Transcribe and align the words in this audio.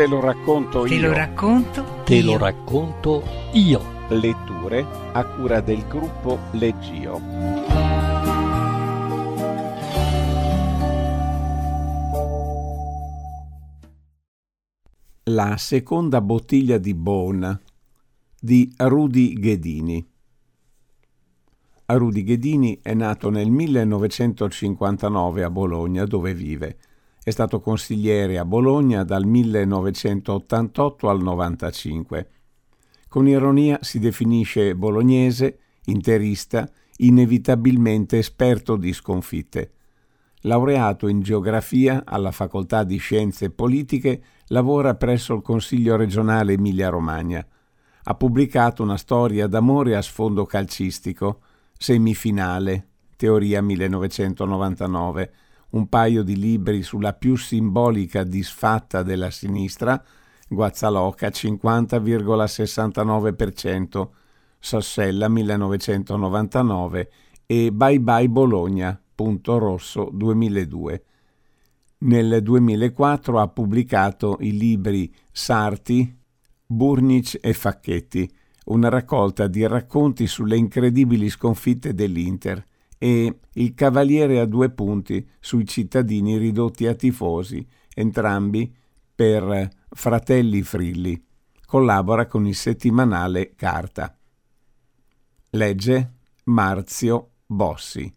Te 0.00 0.06
lo 0.06 0.18
racconto 0.18 0.84
Te 0.84 0.94
io. 0.94 1.08
lo 1.08 1.12
racconto. 1.12 1.84
Te 2.06 2.14
io. 2.14 2.24
lo 2.24 2.38
racconto 2.38 3.22
io. 3.52 3.82
Letture 4.08 4.86
a 5.12 5.24
cura 5.26 5.60
del 5.60 5.86
gruppo 5.86 6.38
Leggio. 6.52 7.20
La 15.24 15.58
seconda 15.58 16.22
bottiglia 16.22 16.78
di 16.78 16.94
Bone 16.94 17.60
di 18.40 18.72
Rudy 18.78 19.34
Ghedini. 19.34 20.08
Rudy 21.84 22.22
Ghedini 22.22 22.78
è 22.80 22.94
nato 22.94 23.28
nel 23.28 23.50
1959 23.50 25.44
a 25.44 25.50
Bologna, 25.50 26.06
dove 26.06 26.32
vive. 26.32 26.78
È 27.22 27.28
stato 27.30 27.60
consigliere 27.60 28.38
a 28.38 28.46
Bologna 28.46 29.04
dal 29.04 29.26
1988 29.26 31.08
al 31.10 31.20
95. 31.20 32.28
Con 33.08 33.28
ironia 33.28 33.78
si 33.82 33.98
definisce 33.98 34.74
bolognese, 34.74 35.58
interista, 35.84 36.66
inevitabilmente 36.96 38.16
esperto 38.16 38.76
di 38.76 38.94
sconfitte. 38.94 39.72
Laureato 40.44 41.08
in 41.08 41.20
geografia 41.20 42.04
alla 42.06 42.30
Facoltà 42.30 42.84
di 42.84 42.96
Scienze 42.96 43.50
Politiche, 43.50 44.22
lavora 44.46 44.94
presso 44.94 45.34
il 45.34 45.42
Consiglio 45.42 45.96
regionale 45.96 46.54
Emilia-Romagna. 46.54 47.46
Ha 48.04 48.14
pubblicato 48.14 48.82
una 48.82 48.96
storia 48.96 49.46
d'amore 49.46 49.94
a 49.94 50.00
sfondo 50.00 50.46
calcistico, 50.46 51.40
Semifinale, 51.76 52.88
Teoria 53.16 53.60
1999, 53.60 55.32
un 55.70 55.88
paio 55.88 56.22
di 56.22 56.36
libri 56.36 56.82
sulla 56.82 57.12
più 57.12 57.36
simbolica 57.36 58.22
disfatta 58.24 59.02
della 59.02 59.30
sinistra, 59.30 60.02
Guazzaloca 60.48 61.28
50,69%, 61.28 64.08
Sassella 64.58 65.28
1999 65.28 67.10
e 67.46 67.72
Bye 67.72 68.00
Bye 68.00 68.28
Bologna, 68.28 69.00
punto 69.14 69.58
rosso 69.58 70.08
2002. 70.12 71.04
Nel 71.98 72.42
2004 72.42 73.38
ha 73.38 73.46
pubblicato 73.48 74.38
i 74.40 74.56
libri 74.56 75.14
Sarti, 75.30 76.16
Burnic 76.66 77.38
e 77.40 77.52
Facchetti, 77.52 78.28
una 78.66 78.88
raccolta 78.88 79.48
di 79.48 79.66
racconti 79.66 80.26
sulle 80.26 80.56
incredibili 80.56 81.28
sconfitte 81.28 81.94
dell'Inter, 81.94 82.64
e 83.02 83.38
Il 83.54 83.72
Cavaliere 83.72 84.40
a 84.40 84.44
due 84.44 84.68
punti 84.68 85.26
sui 85.40 85.66
cittadini 85.66 86.36
ridotti 86.36 86.86
a 86.86 86.94
tifosi, 86.94 87.66
entrambi 87.94 88.76
per 89.14 89.70
Fratelli 89.88 90.60
Frilli. 90.60 91.24
Collabora 91.64 92.26
con 92.26 92.46
il 92.46 92.54
settimanale 92.54 93.54
Carta. 93.54 94.14
Legge 95.52 96.12
Marzio 96.44 97.30
Bossi. 97.46 98.14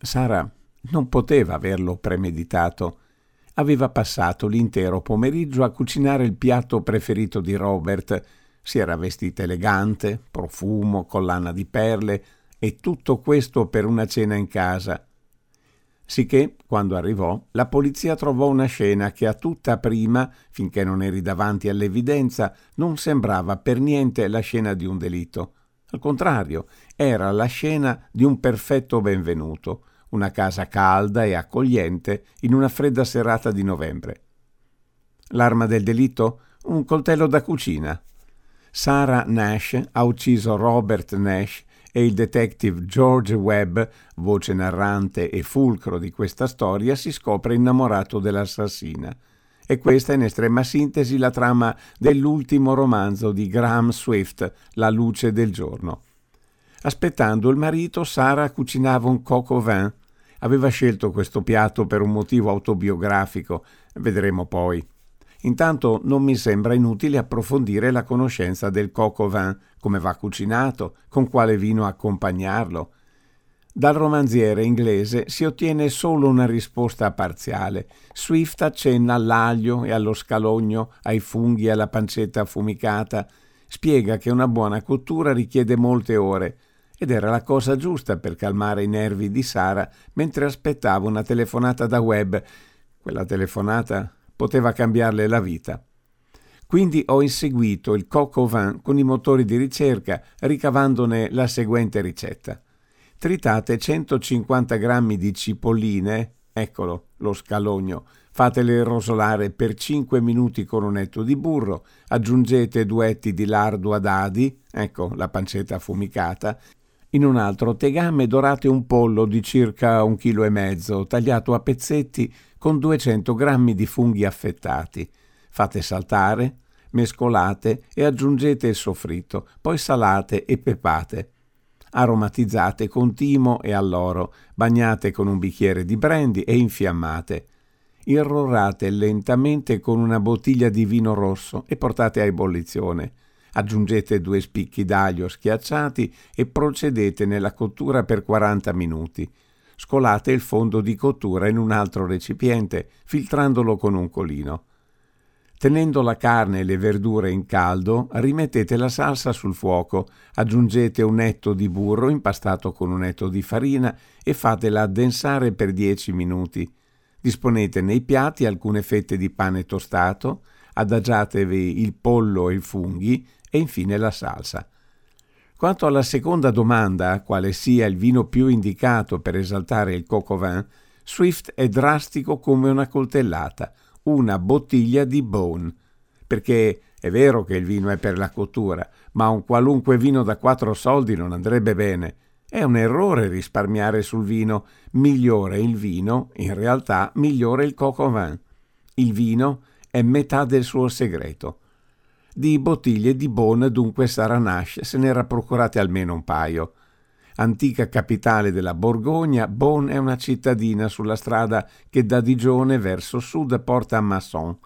Sara 0.00 0.50
non 0.90 1.08
poteva 1.10 1.54
averlo 1.54 1.98
premeditato. 1.98 3.00
Aveva 3.54 3.90
passato 3.90 4.46
l'intero 4.46 5.02
pomeriggio 5.02 5.62
a 5.62 5.70
cucinare 5.70 6.24
il 6.24 6.36
piatto 6.36 6.80
preferito 6.80 7.42
di 7.42 7.54
Robert. 7.54 8.41
Si 8.62 8.78
era 8.78 8.96
vestita 8.96 9.42
elegante, 9.42 10.20
profumo, 10.30 11.04
collana 11.04 11.52
di 11.52 11.66
perle 11.66 12.24
e 12.58 12.76
tutto 12.76 13.18
questo 13.18 13.66
per 13.66 13.84
una 13.84 14.06
cena 14.06 14.36
in 14.36 14.46
casa. 14.46 15.04
Sicché, 16.06 16.56
quando 16.66 16.96
arrivò, 16.96 17.42
la 17.52 17.66
polizia 17.66 18.14
trovò 18.14 18.48
una 18.48 18.66
scena 18.66 19.12
che 19.12 19.26
a 19.26 19.34
tutta 19.34 19.78
prima, 19.78 20.30
finché 20.50 20.84
non 20.84 21.02
eri 21.02 21.22
davanti 21.22 21.68
all'evidenza, 21.68 22.54
non 22.74 22.96
sembrava 22.98 23.56
per 23.56 23.80
niente 23.80 24.28
la 24.28 24.40
scena 24.40 24.74
di 24.74 24.84
un 24.84 24.98
delitto. 24.98 25.54
Al 25.90 25.98
contrario, 25.98 26.66
era 26.94 27.30
la 27.32 27.46
scena 27.46 28.08
di 28.12 28.24
un 28.24 28.40
perfetto 28.40 29.00
benvenuto, 29.00 29.84
una 30.10 30.30
casa 30.30 30.68
calda 30.68 31.24
e 31.24 31.34
accogliente 31.34 32.24
in 32.40 32.54
una 32.54 32.68
fredda 32.68 33.04
serata 33.04 33.50
di 33.50 33.62
novembre. 33.62 34.22
L'arma 35.28 35.66
del 35.66 35.82
delitto? 35.82 36.40
Un 36.64 36.84
coltello 36.84 37.26
da 37.26 37.42
cucina. 37.42 38.00
Sarah 38.74 39.24
Nash 39.26 39.78
ha 39.92 40.02
ucciso 40.02 40.56
Robert 40.56 41.14
Nash 41.16 41.62
e 41.92 42.06
il 42.06 42.14
detective 42.14 42.86
George 42.86 43.34
Webb, 43.34 43.78
voce 44.16 44.54
narrante 44.54 45.28
e 45.28 45.42
fulcro 45.42 45.98
di 45.98 46.10
questa 46.10 46.46
storia, 46.46 46.94
si 46.94 47.12
scopre 47.12 47.54
innamorato 47.54 48.18
dell'assassina. 48.18 49.14
E 49.66 49.76
questa 49.76 50.14
è 50.14 50.16
in 50.16 50.22
estrema 50.22 50.62
sintesi 50.62 51.18
la 51.18 51.30
trama 51.30 51.76
dell'ultimo 51.98 52.72
romanzo 52.72 53.30
di 53.30 53.46
Graham 53.46 53.90
Swift, 53.90 54.50
La 54.72 54.88
luce 54.88 55.32
del 55.32 55.52
giorno. 55.52 56.00
Aspettando 56.80 57.50
il 57.50 57.58
marito, 57.58 58.04
Sara 58.04 58.50
cucinava 58.50 59.06
un 59.06 59.20
au 59.22 59.62
vin. 59.62 59.92
Aveva 60.38 60.68
scelto 60.68 61.10
questo 61.10 61.42
piatto 61.42 61.86
per 61.86 62.00
un 62.00 62.10
motivo 62.10 62.48
autobiografico, 62.48 63.66
vedremo 63.96 64.46
poi. 64.46 64.82
Intanto 65.42 66.00
non 66.04 66.22
mi 66.22 66.36
sembra 66.36 66.74
inutile 66.74 67.18
approfondire 67.18 67.90
la 67.90 68.04
conoscenza 68.04 68.70
del 68.70 68.90
au 68.94 69.28
vin, 69.28 69.58
come 69.80 69.98
va 69.98 70.14
cucinato, 70.14 70.96
con 71.08 71.28
quale 71.28 71.56
vino 71.56 71.86
accompagnarlo. 71.86 72.92
Dal 73.74 73.94
romanziere 73.94 74.64
inglese 74.64 75.24
si 75.28 75.44
ottiene 75.44 75.88
solo 75.88 76.28
una 76.28 76.44
risposta 76.44 77.10
parziale. 77.12 77.88
Swift 78.12 78.60
accenna 78.60 79.14
all'aglio 79.14 79.84
e 79.84 79.92
allo 79.92 80.12
scalogno, 80.12 80.92
ai 81.02 81.20
funghi 81.20 81.66
e 81.66 81.70
alla 81.70 81.88
pancetta 81.88 82.42
affumicata. 82.42 83.26
Spiega 83.66 84.18
che 84.18 84.30
una 84.30 84.46
buona 84.46 84.82
cottura 84.82 85.32
richiede 85.32 85.76
molte 85.76 86.16
ore 86.16 86.58
ed 86.98 87.10
era 87.10 87.30
la 87.30 87.42
cosa 87.42 87.74
giusta 87.76 88.18
per 88.18 88.36
calmare 88.36 88.82
i 88.82 88.88
nervi 88.88 89.30
di 89.30 89.42
Sara 89.42 89.90
mentre 90.12 90.44
aspettava 90.44 91.08
una 91.08 91.22
telefonata 91.22 91.86
da 91.86 91.98
Webb. 91.98 92.36
Quella 93.00 93.24
telefonata 93.24 94.12
poteva 94.42 94.72
cambiarle 94.72 95.28
la 95.28 95.38
vita. 95.38 95.80
Quindi 96.66 97.00
ho 97.06 97.22
inseguito 97.22 97.94
il 97.94 98.08
coq 98.08 98.44
vin 98.50 98.80
con 98.82 98.98
i 98.98 99.04
motori 99.04 99.44
di 99.44 99.56
ricerca, 99.56 100.20
ricavandone 100.40 101.30
la 101.30 101.46
seguente 101.46 102.00
ricetta. 102.00 102.60
Tritate 103.18 103.78
150 103.78 104.74
grammi 104.78 105.16
di 105.16 105.32
cipolline, 105.32 106.32
eccolo, 106.52 107.10
lo 107.18 107.32
scalogno, 107.34 108.04
fatele 108.32 108.82
rosolare 108.82 109.50
per 109.50 109.74
5 109.74 110.20
minuti 110.20 110.64
con 110.64 110.82
un 110.82 110.98
etto 110.98 111.22
di 111.22 111.36
burro, 111.36 111.86
aggiungete 112.08 112.84
due 112.84 113.10
etti 113.10 113.32
di 113.34 113.44
lardo 113.44 113.94
a 113.94 114.00
dadi, 114.00 114.60
ecco 114.72 115.12
la 115.14 115.28
pancetta 115.28 115.76
affumicata, 115.76 116.58
in 117.14 117.24
un 117.24 117.36
altro 117.36 117.76
tegame 117.76 118.26
dorate 118.26 118.68
un 118.68 118.86
pollo 118.86 119.26
di 119.26 119.42
circa 119.42 120.02
un 120.02 120.16
chilo 120.16 120.44
e 120.44 120.50
mezzo, 120.50 121.06
tagliato 121.06 121.52
a 121.52 121.60
pezzetti 121.60 122.32
con 122.56 122.78
200 122.78 123.34
grammi 123.34 123.74
di 123.74 123.84
funghi 123.84 124.24
affettati. 124.24 125.08
Fate 125.50 125.82
saltare, 125.82 126.56
mescolate 126.92 127.84
e 127.92 128.04
aggiungete 128.04 128.68
il 128.68 128.74
soffritto, 128.74 129.46
poi 129.60 129.76
salate 129.76 130.46
e 130.46 130.56
pepate. 130.56 131.32
Aromatizzate 131.90 132.88
con 132.88 133.12
timo 133.14 133.60
e 133.60 133.72
alloro, 133.72 134.32
bagnate 134.54 135.10
con 135.10 135.26
un 135.26 135.38
bicchiere 135.38 135.84
di 135.84 135.98
brandy 135.98 136.40
e 136.40 136.56
infiammate. 136.56 137.46
Irrorate 138.04 138.88
lentamente 138.88 139.80
con 139.80 140.00
una 140.00 140.18
bottiglia 140.18 140.70
di 140.70 140.86
vino 140.86 141.12
rosso 141.12 141.64
e 141.66 141.76
portate 141.76 142.22
a 142.22 142.24
ebollizione. 142.24 143.12
Aggiungete 143.54 144.20
due 144.20 144.40
spicchi 144.40 144.84
d'aglio 144.84 145.28
schiacciati 145.28 146.12
e 146.34 146.46
procedete 146.46 147.26
nella 147.26 147.52
cottura 147.52 148.02
per 148.04 148.22
40 148.22 148.72
minuti. 148.72 149.30
Scolate 149.76 150.32
il 150.32 150.40
fondo 150.40 150.80
di 150.80 150.94
cottura 150.94 151.48
in 151.48 151.58
un 151.58 151.70
altro 151.70 152.06
recipiente, 152.06 152.88
filtrandolo 153.04 153.76
con 153.76 153.94
un 153.94 154.08
colino. 154.08 154.64
Tenendo 155.58 156.02
la 156.02 156.16
carne 156.16 156.60
e 156.60 156.64
le 156.64 156.76
verdure 156.76 157.30
in 157.30 157.46
caldo, 157.46 158.08
rimettete 158.12 158.76
la 158.76 158.88
salsa 158.88 159.32
sul 159.32 159.54
fuoco, 159.54 160.08
aggiungete 160.34 161.02
un 161.02 161.20
etto 161.20 161.52
di 161.52 161.68
burro 161.68 162.08
impastato 162.08 162.72
con 162.72 162.90
un 162.90 163.04
etto 163.04 163.28
di 163.28 163.42
farina 163.42 163.96
e 164.24 164.34
fatela 164.34 164.82
addensare 164.82 165.52
per 165.52 165.72
10 165.72 166.12
minuti. 166.12 166.68
Disponete 167.20 167.80
nei 167.80 168.00
piatti 168.00 168.44
alcune 168.44 168.82
fette 168.82 169.16
di 169.16 169.30
pane 169.30 169.64
tostato, 169.64 170.42
adagiatevi 170.72 171.80
il 171.80 171.94
pollo 171.94 172.50
e 172.50 172.54
i 172.54 172.60
funghi 172.60 173.24
e 173.54 173.58
infine 173.58 173.98
la 173.98 174.10
salsa. 174.10 174.66
Quanto 175.54 175.84
alla 175.84 176.02
seconda 176.02 176.50
domanda, 176.50 177.20
quale 177.20 177.52
sia 177.52 177.84
il 177.84 177.98
vino 177.98 178.24
più 178.24 178.46
indicato 178.48 179.20
per 179.20 179.36
esaltare 179.36 179.94
il 179.94 180.06
au 180.08 180.38
vin, 180.38 180.66
Swift 181.04 181.52
è 181.54 181.68
drastico 181.68 182.38
come 182.38 182.70
una 182.70 182.88
coltellata, 182.88 183.70
una 184.04 184.38
bottiglia 184.38 185.04
di 185.04 185.20
Bone, 185.20 185.72
perché 186.26 186.80
è 186.98 187.10
vero 187.10 187.44
che 187.44 187.56
il 187.56 187.66
vino 187.66 187.90
è 187.90 187.98
per 187.98 188.16
la 188.16 188.30
cottura, 188.30 188.88
ma 189.12 189.28
un 189.28 189.44
qualunque 189.44 189.98
vino 189.98 190.22
da 190.22 190.38
quattro 190.38 190.72
soldi 190.72 191.14
non 191.14 191.32
andrebbe 191.32 191.74
bene. 191.74 192.16
È 192.48 192.62
un 192.62 192.76
errore 192.76 193.28
risparmiare 193.28 194.00
sul 194.00 194.24
vino, 194.24 194.64
migliore 194.92 195.58
il 195.58 195.76
vino, 195.76 196.30
in 196.36 196.54
realtà 196.54 197.12
migliore 197.16 197.66
il 197.66 197.74
au 197.76 198.10
vin. 198.10 198.40
Il 198.94 199.12
vino 199.12 199.62
è 199.90 200.00
metà 200.00 200.46
del 200.46 200.64
suo 200.64 200.88
segreto. 200.88 201.58
Di 202.34 202.58
bottiglie 202.58 203.14
di 203.14 203.28
Beaune 203.28 203.70
dunque 203.70 204.06
Sara 204.06 204.38
Nash 204.38 204.80
se 204.80 204.96
n'era 204.96 205.24
procurate 205.24 205.78
almeno 205.78 206.14
un 206.14 206.24
paio. 206.24 206.72
Antica 207.36 207.90
capitale 207.90 208.52
della 208.52 208.72
Borgogna, 208.72 209.46
Beaune 209.46 209.92
è 209.92 209.96
una 209.98 210.16
cittadina 210.16 210.88
sulla 210.88 211.16
strada 211.16 211.68
che 211.90 212.06
da 212.06 212.22
Digione 212.22 212.78
verso 212.78 213.20
sud 213.20 213.60
porta 213.62 213.98
a 213.98 214.00
Masson. 214.00 214.58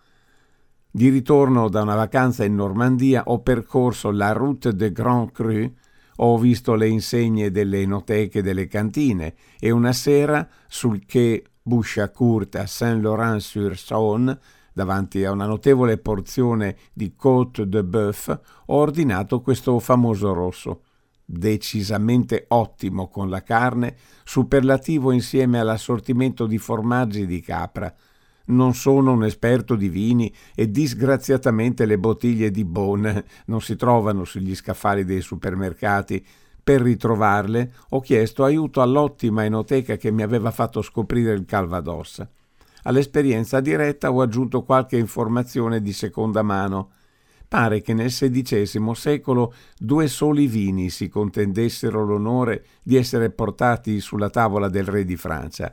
Di 0.88 1.08
ritorno 1.08 1.68
da 1.68 1.82
una 1.82 1.96
vacanza 1.96 2.44
in 2.44 2.54
Normandia 2.54 3.24
ho 3.26 3.40
percorso 3.40 4.12
la 4.12 4.30
Route 4.30 4.72
de 4.72 4.92
Grand 4.92 5.32
Cru, 5.32 5.68
ho 6.18 6.38
visto 6.38 6.74
le 6.74 6.86
insegne 6.86 7.50
delle 7.50 7.80
enoteche 7.80 8.42
delle 8.42 8.68
cantine 8.68 9.34
e 9.58 9.72
una 9.72 9.92
sera 9.92 10.48
sul 10.68 11.04
quai 11.04 11.44
Bouchacourt 11.62 12.54
a 12.54 12.66
Saint-Laurent-sur-Saône, 12.66 14.38
davanti 14.76 15.24
a 15.24 15.30
una 15.30 15.46
notevole 15.46 15.96
porzione 15.96 16.76
di 16.92 17.14
côte 17.16 17.66
de 17.66 17.82
bœuf, 17.82 18.28
ho 18.66 18.74
ordinato 18.76 19.40
questo 19.40 19.78
famoso 19.78 20.34
rosso 20.34 20.82
decisamente 21.24 22.44
ottimo 22.48 23.08
con 23.08 23.30
la 23.30 23.42
carne, 23.42 23.96
superlativo 24.22 25.12
insieme 25.12 25.58
all'assortimento 25.58 26.46
di 26.46 26.58
formaggi 26.58 27.24
di 27.24 27.40
capra. 27.40 27.92
Non 28.48 28.74
sono 28.74 29.12
un 29.12 29.24
esperto 29.24 29.76
di 29.76 29.88
vini 29.88 30.32
e 30.54 30.70
disgraziatamente 30.70 31.86
le 31.86 31.98
bottiglie 31.98 32.50
di 32.50 32.64
Beaune 32.66 33.24
non 33.46 33.62
si 33.62 33.76
trovano 33.76 34.24
sugli 34.24 34.54
scaffali 34.54 35.06
dei 35.06 35.22
supermercati. 35.22 36.24
Per 36.62 36.82
ritrovarle 36.82 37.72
ho 37.88 38.00
chiesto 38.00 38.44
aiuto 38.44 38.82
all'ottima 38.82 39.42
enoteca 39.42 39.96
che 39.96 40.10
mi 40.10 40.22
aveva 40.22 40.50
fatto 40.50 40.82
scoprire 40.82 41.32
il 41.32 41.46
Calvados. 41.46 42.24
All'esperienza 42.86 43.60
diretta 43.60 44.10
ho 44.10 44.20
aggiunto 44.20 44.62
qualche 44.62 44.96
informazione 44.96 45.80
di 45.80 45.92
seconda 45.92 46.42
mano 46.42 46.90
Pare 47.48 47.80
che 47.80 47.94
nel 47.94 48.10
XVI 48.10 48.94
secolo 48.94 49.54
due 49.78 50.08
soli 50.08 50.48
vini 50.48 50.90
si 50.90 51.08
contendessero 51.08 52.04
l'onore 52.04 52.64
di 52.82 52.96
essere 52.96 53.30
portati 53.30 54.00
sulla 54.00 54.30
tavola 54.30 54.68
del 54.68 54.84
re 54.84 55.04
di 55.04 55.16
Francia, 55.16 55.72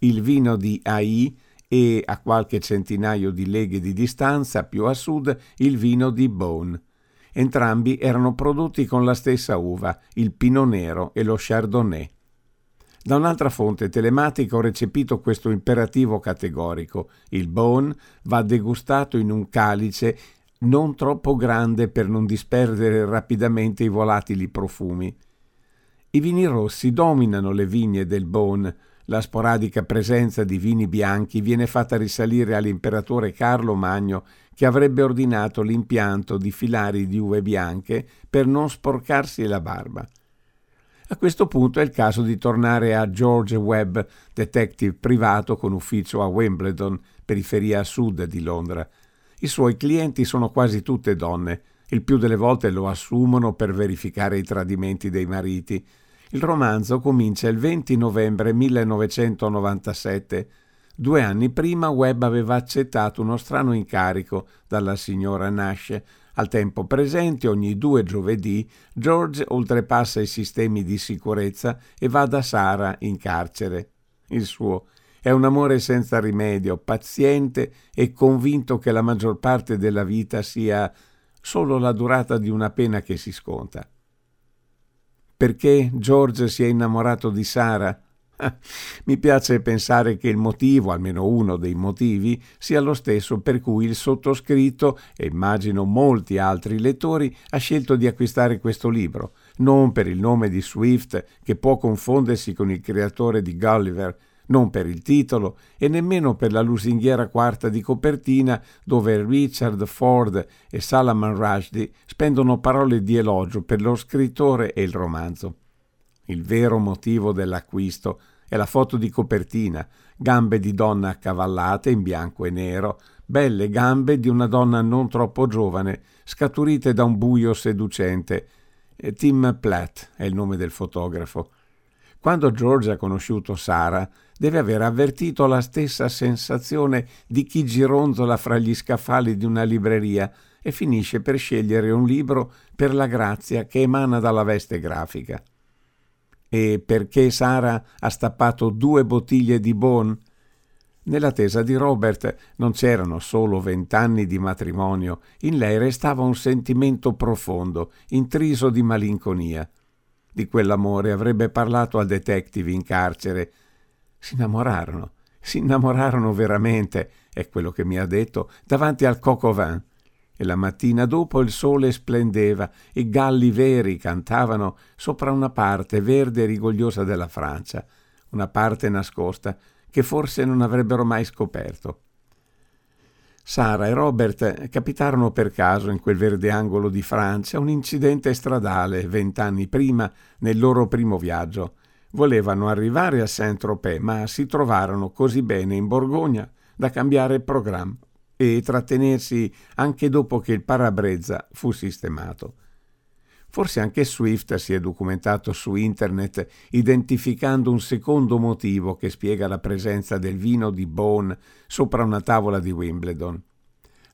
il 0.00 0.20
vino 0.20 0.56
di 0.56 0.78
Ai 0.82 1.34
e 1.66 2.02
a 2.04 2.20
qualche 2.20 2.60
centinaio 2.60 3.30
di 3.30 3.46
leghe 3.46 3.80
di 3.80 3.94
distanza 3.94 4.64
più 4.64 4.84
a 4.84 4.92
sud 4.92 5.34
il 5.56 5.78
vino 5.78 6.10
di 6.10 6.28
Beaune. 6.28 6.82
Entrambi 7.32 7.96
erano 7.96 8.34
prodotti 8.34 8.84
con 8.84 9.04
la 9.04 9.14
stessa 9.14 9.56
uva, 9.56 9.98
il 10.14 10.32
Pinot 10.32 10.68
Nero 10.68 11.14
e 11.14 11.22
lo 11.22 11.36
Chardonnay. 11.38 12.13
Da 13.06 13.16
un'altra 13.16 13.50
fonte 13.50 13.90
telematica 13.90 14.56
ho 14.56 14.62
recepito 14.62 15.20
questo 15.20 15.50
imperativo 15.50 16.20
categorico. 16.20 17.10
Il 17.28 17.48
Beaune 17.48 17.94
va 18.22 18.40
degustato 18.40 19.18
in 19.18 19.30
un 19.30 19.50
calice 19.50 20.16
non 20.60 20.94
troppo 20.94 21.36
grande 21.36 21.88
per 21.88 22.08
non 22.08 22.24
disperdere 22.24 23.04
rapidamente 23.04 23.84
i 23.84 23.88
volatili 23.88 24.48
profumi. 24.48 25.14
I 26.12 26.20
vini 26.20 26.46
rossi 26.46 26.92
dominano 26.92 27.52
le 27.52 27.66
vigne 27.66 28.06
del 28.06 28.24
Beaune. 28.24 28.74
La 29.04 29.20
sporadica 29.20 29.82
presenza 29.82 30.42
di 30.42 30.56
vini 30.56 30.88
bianchi 30.88 31.42
viene 31.42 31.66
fatta 31.66 31.98
risalire 31.98 32.54
all'imperatore 32.54 33.32
Carlo 33.32 33.74
Magno 33.74 34.24
che 34.54 34.64
avrebbe 34.64 35.02
ordinato 35.02 35.60
l'impianto 35.60 36.38
di 36.38 36.50
filari 36.50 37.06
di 37.06 37.18
uve 37.18 37.42
bianche 37.42 38.08
per 38.30 38.46
non 38.46 38.70
sporcarsi 38.70 39.44
la 39.44 39.60
barba. 39.60 40.08
A 41.08 41.16
questo 41.16 41.46
punto 41.46 41.80
è 41.80 41.82
il 41.82 41.90
caso 41.90 42.22
di 42.22 42.38
tornare 42.38 42.94
a 42.94 43.10
George 43.10 43.56
Webb, 43.56 43.98
detective 44.32 44.94
privato 44.94 45.56
con 45.56 45.72
ufficio 45.72 46.22
a 46.22 46.26
Wimbledon, 46.26 46.98
periferia 47.24 47.80
a 47.80 47.84
sud 47.84 48.24
di 48.24 48.40
Londra, 48.40 48.88
i 49.44 49.46
suoi 49.46 49.76
clienti 49.76 50.24
sono 50.24 50.50
quasi 50.50 50.80
tutte 50.80 51.16
donne, 51.16 51.60
il 51.88 52.02
più 52.02 52.16
delle 52.16 52.36
volte 52.36 52.70
lo 52.70 52.88
assumono 52.88 53.52
per 53.52 53.74
verificare 53.74 54.38
i 54.38 54.42
tradimenti 54.42 55.10
dei 55.10 55.26
mariti. 55.26 55.86
Il 56.30 56.40
romanzo 56.40 56.98
comincia 56.98 57.48
il 57.48 57.58
20 57.58 57.96
novembre 57.98 58.54
1997. 58.54 60.48
Due 60.96 61.22
anni 61.22 61.50
prima 61.50 61.90
Webb 61.90 62.22
aveva 62.22 62.54
accettato 62.54 63.20
uno 63.20 63.36
strano 63.36 63.74
incarico 63.74 64.46
dalla 64.66 64.96
signora 64.96 65.50
Nash. 65.50 66.00
Al 66.34 66.48
tempo 66.48 66.84
presente, 66.84 67.46
ogni 67.46 67.78
due 67.78 68.02
giovedì, 68.02 68.68
George 68.92 69.44
oltrepassa 69.46 70.20
i 70.20 70.26
sistemi 70.26 70.82
di 70.82 70.98
sicurezza 70.98 71.78
e 71.98 72.08
va 72.08 72.26
da 72.26 72.42
Sara 72.42 72.96
in 73.00 73.16
carcere. 73.18 73.90
Il 74.28 74.44
suo 74.44 74.86
è 75.20 75.30
un 75.30 75.44
amore 75.44 75.78
senza 75.78 76.20
rimedio, 76.20 76.76
paziente 76.76 77.72
e 77.94 78.12
convinto 78.12 78.78
che 78.78 78.90
la 78.90 79.00
maggior 79.00 79.38
parte 79.38 79.78
della 79.78 80.04
vita 80.04 80.42
sia 80.42 80.92
solo 81.40 81.78
la 81.78 81.92
durata 81.92 82.36
di 82.36 82.50
una 82.50 82.70
pena 82.70 83.00
che 83.00 83.16
si 83.16 83.32
sconta. 83.32 83.88
Perché 85.36 85.90
George 85.94 86.48
si 86.48 86.64
è 86.64 86.66
innamorato 86.66 87.30
di 87.30 87.44
Sara? 87.44 87.98
Mi 89.04 89.18
piace 89.18 89.60
pensare 89.60 90.16
che 90.16 90.28
il 90.28 90.36
motivo, 90.36 90.90
almeno 90.90 91.26
uno 91.26 91.56
dei 91.56 91.74
motivi, 91.74 92.42
sia 92.58 92.80
lo 92.80 92.94
stesso 92.94 93.40
per 93.40 93.60
cui 93.60 93.86
il 93.86 93.94
sottoscritto, 93.94 94.98
e 95.16 95.26
immagino 95.26 95.84
molti 95.84 96.38
altri 96.38 96.78
lettori, 96.78 97.34
ha 97.50 97.58
scelto 97.58 97.96
di 97.96 98.06
acquistare 98.06 98.58
questo 98.58 98.88
libro, 98.88 99.32
non 99.58 99.92
per 99.92 100.06
il 100.06 100.18
nome 100.18 100.48
di 100.48 100.60
Swift, 100.60 101.24
che 101.42 101.56
può 101.56 101.76
confondersi 101.76 102.52
con 102.52 102.70
il 102.70 102.80
creatore 102.80 103.42
di 103.42 103.56
Gulliver, 103.56 104.16
non 104.46 104.68
per 104.68 104.86
il 104.86 105.00
titolo 105.00 105.56
e 105.78 105.88
nemmeno 105.88 106.34
per 106.34 106.52
la 106.52 106.60
lusinghiera 106.60 107.28
quarta 107.28 107.70
di 107.70 107.80
copertina 107.80 108.62
dove 108.84 109.24
Richard 109.24 109.82
Ford 109.86 110.46
e 110.70 110.80
Salman 110.80 111.34
Rushdie 111.34 111.92
spendono 112.04 112.58
parole 112.58 113.02
di 113.02 113.16
elogio 113.16 113.62
per 113.62 113.80
lo 113.80 113.94
scrittore 113.94 114.74
e 114.74 114.82
il 114.82 114.92
romanzo. 114.92 115.54
Il 116.26 116.42
vero 116.42 116.78
motivo 116.78 117.32
dell'acquisto 117.32 118.20
è 118.48 118.56
la 118.56 118.66
foto 118.66 118.96
di 118.96 119.10
copertina, 119.10 119.86
gambe 120.16 120.58
di 120.58 120.74
donna 120.74 121.10
accavallate 121.10 121.90
in 121.90 122.02
bianco 122.02 122.44
e 122.44 122.50
nero, 122.50 123.00
belle 123.24 123.68
gambe 123.68 124.18
di 124.18 124.28
una 124.28 124.46
donna 124.46 124.80
non 124.80 125.08
troppo 125.08 125.46
giovane, 125.46 126.02
scaturite 126.24 126.92
da 126.92 127.04
un 127.04 127.18
buio 127.18 127.52
seducente. 127.52 128.48
Tim 129.16 129.58
Platt 129.60 130.10
è 130.16 130.24
il 130.24 130.34
nome 130.34 130.56
del 130.56 130.70
fotografo. 130.70 131.50
Quando 132.20 132.52
George 132.52 132.92
ha 132.92 132.96
conosciuto 132.96 133.54
Sara, 133.54 134.08
deve 134.38 134.58
aver 134.58 134.82
avvertito 134.82 135.46
la 135.46 135.60
stessa 135.60 136.08
sensazione 136.08 137.06
di 137.26 137.44
chi 137.44 137.64
gironzola 137.64 138.36
fra 138.36 138.56
gli 138.56 138.74
scaffali 138.74 139.36
di 139.36 139.44
una 139.44 139.62
libreria 139.64 140.32
e 140.62 140.72
finisce 140.72 141.20
per 141.20 141.36
scegliere 141.36 141.90
un 141.90 142.06
libro 142.06 142.52
per 142.74 142.94
la 142.94 143.06
grazia 143.06 143.66
che 143.66 143.82
emana 143.82 144.20
dalla 144.20 144.42
veste 144.42 144.80
grafica. 144.80 145.42
E 146.54 146.78
perché 146.78 147.32
Sara 147.32 147.82
ha 147.98 148.08
stappato 148.08 148.70
due 148.70 149.04
bottiglie 149.04 149.58
di 149.58 149.74
Bon? 149.74 150.16
Nella 151.06 151.32
tesa 151.32 151.64
di 151.64 151.74
Robert 151.74 152.52
non 152.58 152.70
c'erano 152.70 153.18
solo 153.18 153.60
vent'anni 153.60 154.24
di 154.24 154.38
matrimonio, 154.38 155.20
in 155.40 155.58
lei 155.58 155.78
restava 155.78 156.22
un 156.22 156.36
sentimento 156.36 157.14
profondo, 157.14 157.90
intriso 158.10 158.70
di 158.70 158.84
malinconia. 158.84 159.68
Di 160.30 160.46
quell'amore 160.46 161.10
avrebbe 161.10 161.48
parlato 161.48 161.98
al 161.98 162.06
detective 162.06 162.70
in 162.70 162.84
carcere. 162.84 163.52
Si 164.16 164.34
innamorarono, 164.34 165.10
si 165.40 165.58
innamorarono 165.58 166.32
veramente, 166.32 167.10
è 167.32 167.48
quello 167.48 167.72
che 167.72 167.84
mi 167.84 167.98
ha 167.98 168.06
detto, 168.06 168.48
davanti 168.64 169.04
al 169.06 169.18
vin. 169.18 169.82
E 170.36 170.44
la 170.44 170.56
mattina 170.56 171.06
dopo 171.06 171.40
il 171.40 171.50
sole 171.50 171.92
splendeva, 171.92 172.68
i 172.94 173.08
galli 173.08 173.52
veri 173.52 173.96
cantavano 173.96 174.76
sopra 174.96 175.30
una 175.30 175.50
parte 175.50 176.00
verde 176.00 176.42
e 176.42 176.46
rigogliosa 176.46 177.04
della 177.04 177.28
Francia, 177.28 177.84
una 178.30 178.48
parte 178.48 178.88
nascosta 178.88 179.56
che 179.88 180.02
forse 180.02 180.44
non 180.44 180.60
avrebbero 180.60 181.04
mai 181.04 181.24
scoperto. 181.24 182.00
Sara 183.44 183.86
e 183.86 183.92
Robert 183.92 184.68
capitarono 184.70 185.30
per 185.30 185.52
caso 185.52 185.90
in 185.90 186.00
quel 186.00 186.16
verde 186.16 186.50
angolo 186.50 186.88
di 186.88 187.02
Francia 187.02 187.60
un 187.60 187.68
incidente 187.68 188.34
stradale 188.34 189.06
vent'anni 189.06 189.68
prima 189.68 190.10
nel 190.38 190.58
loro 190.58 190.88
primo 190.88 191.16
viaggio. 191.16 191.74
Volevano 192.12 192.68
arrivare 192.68 193.20
a 193.20 193.26
Saint-Tropez, 193.26 194.00
ma 194.00 194.26
si 194.26 194.46
trovarono 194.46 195.10
così 195.10 195.42
bene 195.42 195.76
in 195.76 195.86
Borgogna 195.86 196.50
da 196.74 196.90
cambiare 196.90 197.38
programma 197.40 197.96
e 198.44 198.62
trattenersi 198.62 199.52
anche 199.76 200.08
dopo 200.08 200.38
che 200.38 200.52
il 200.52 200.62
parabrezza 200.62 201.48
fu 201.52 201.72
sistemato. 201.72 202.54
Forse 203.54 203.78
anche 203.78 204.04
Swift 204.04 204.54
si 204.56 204.74
è 204.74 204.80
documentato 204.80 205.52
su 205.52 205.76
internet 205.76 206.44
identificando 206.70 207.70
un 207.70 207.78
secondo 207.78 208.38
motivo 208.38 208.96
che 208.96 209.10
spiega 209.10 209.46
la 209.46 209.60
presenza 209.60 210.18
del 210.18 210.36
vino 210.36 210.70
di 210.70 210.86
Beaune 210.86 211.38
sopra 211.68 212.02
una 212.02 212.20
tavola 212.20 212.58
di 212.58 212.72
Wimbledon. 212.72 213.40